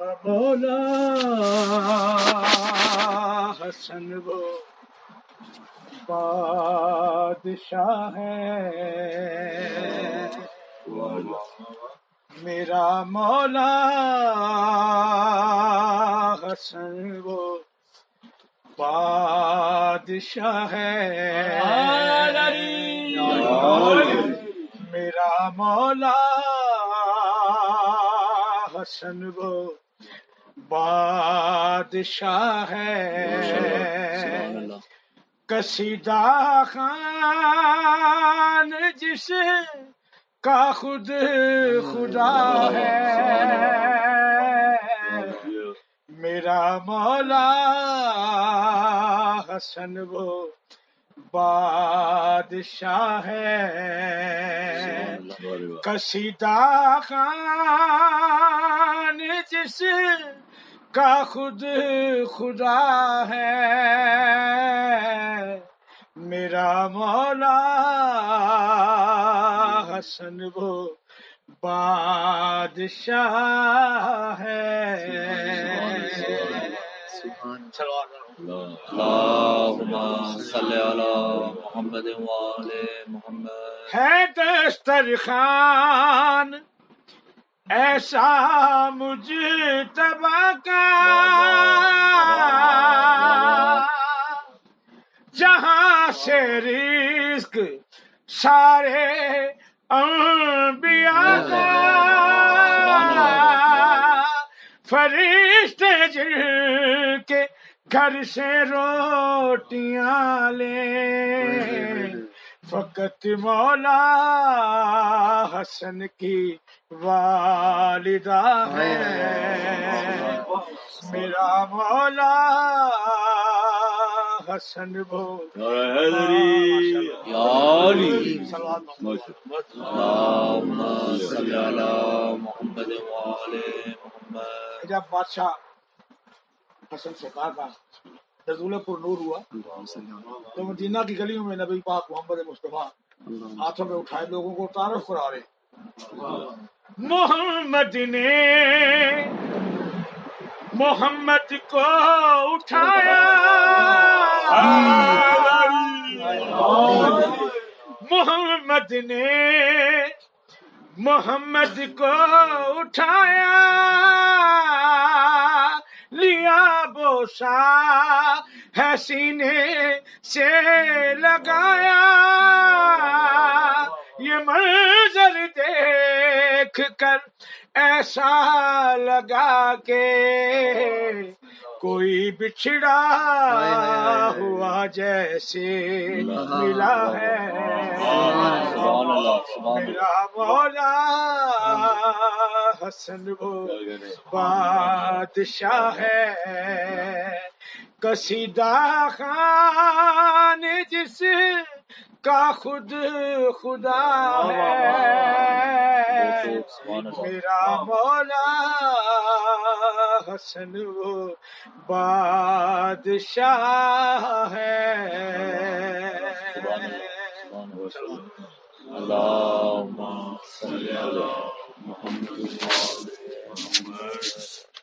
مولا 0.00 0.76
حسن 3.60 4.12
وہ 4.24 4.40
بادشاہ 6.08 8.16
ہے۔ 8.16 8.58
میرا 12.42 13.02
مولا 13.02 13.70
حسن 16.42 17.20
وہ 17.24 17.58
بادشاہ 18.78 20.72
ہے۔ 20.72 20.92
میرا 24.92 25.48
مولا 25.48 26.12
حسن 28.74 29.30
وہ 29.36 29.70
بادشاہ 30.68 32.70
ہے۔ 32.70 34.66
کسیدہ 35.48 36.62
خان 36.66 38.70
جس 38.96 39.30
کا 40.42 40.72
خود 40.72 41.10
خدا 41.92 42.68
ہے۔ 42.72 43.16
میرا 46.08 46.78
مولا 46.78 47.48
حسن 49.48 49.96
وہ 50.10 50.46
بادشاہ 51.16 53.26
ہے۔ 53.26 55.16
کسیدہ 55.84 56.98
خان 57.02 59.18
جس 59.50 59.82
کا 60.92 61.24
خود 61.24 61.64
خدا 62.36 63.24
ہے۔ 63.28 63.54
میرا 66.16 66.88
مولا 66.88 67.58
حسن 69.88 70.38
وہ 70.54 70.94
بادشاہ 71.48 74.40
ہے۔ 74.40 75.06
محمد 81.64 82.06
وعلى 82.06 82.82
محمد۔ 83.08 83.94
ہے 83.94 84.26
دستر 84.36 85.04
خان، 85.24 86.52
ایسا 87.70 88.88
مجھ 88.90 89.32
تبا 89.94 90.52
کا۔ 90.64 91.06
جہاں 95.34 96.12
سے 96.12 96.60
رزق 96.60 97.58
سارے 98.28 99.46
انبیاء 99.90 101.48
کا۔ 101.48 102.35
فرشتے 104.90 106.08
جن 106.08 107.22
کے 107.26 107.42
گھر 107.92 108.22
سے 108.22 108.60
روٹیاں 108.60 110.50
لے۔ 110.50 110.76
فقط 112.70 113.26
مولا 113.38 114.02
حسن 115.52 116.06
کی 116.06 116.56
والدہ 116.90 118.66
ہے۔ 118.72 119.22
میرا 121.12 121.64
مولا 121.64 122.88
حسن 124.48 124.92
محمد 132.36 132.92
جب 134.88 135.02
بادشاہ 135.10 135.52
حسن 136.94 137.14
سے 137.20 137.28
کہا 137.34 137.48
تھا 137.48 137.66
رضول 138.48 138.78
پر 138.78 138.98
نور 138.98 139.18
ہوا۔ 139.18 139.38
تو 140.54 140.62
مدینہ 140.62 140.98
کی 141.08 141.18
گلیوں 141.18 141.44
میں 141.44 141.56
نبی 141.56 141.80
پاک 141.80 142.10
محمد 142.10 142.38
مصطفیٰ 142.46 142.86
ہاتھوں 143.60 143.86
میں 143.86 143.96
اٹھائے 143.96 144.26
لوگوں 144.26 144.54
کو 144.54 144.66
تعارف 144.74 145.06
کرا 145.06 145.30
رہے 145.30 145.40
محمد 146.98 147.94
نے 147.94 148.30
محمد 150.74 151.52
کو 151.70 151.80
اٹھایا۔ 152.54 153.22
محمد 158.10 158.92
نے 158.92 159.24
محمد 160.96 161.78
کو 161.98 162.10
اٹھایا، 162.78 163.56
لیا 166.12 166.84
بوسا، 166.84 167.60
ہے 168.78 168.96
سینے 168.96 169.54
سے 170.22 170.48
لگایا۔ 171.14 172.00
یہ 174.18 174.34
منظر 174.46 175.46
دیکھ 175.56 176.80
کر 176.98 177.16
ایسا 177.74 178.96
لگا 178.96 179.74
کہ 179.86 180.02
کوئی 181.86 182.30
بچھڑا 182.30 183.00
ہوا 184.36 184.86
جیسے 184.86 185.66
ملا 186.24 187.12
ہے۔ 187.12 187.36
میرا 189.56 190.24
مولا 190.24 190.92
حسن 192.82 193.32
وہ 193.40 193.66
بادشاہ 194.32 195.90
ہے۔ 195.98 196.34
کسیدہ 198.02 199.08
خان 199.10 200.60
جس 200.90 201.22
کا 202.22 202.52
خود 202.52 202.92
خدا 203.62 204.42
ہے۔ 204.48 205.35
میرا 207.22 207.82
مولا 207.82 208.46
حسن 210.28 210.72
وہ 210.96 211.12
بادشاہ 211.86 213.52
ہے۔ 214.54 214.80
اللهم 218.96 219.98
صل 220.60 220.86
على 220.88 221.30
محمد 221.86 222.38
وعلى 222.38 222.76
محمد 223.56 224.75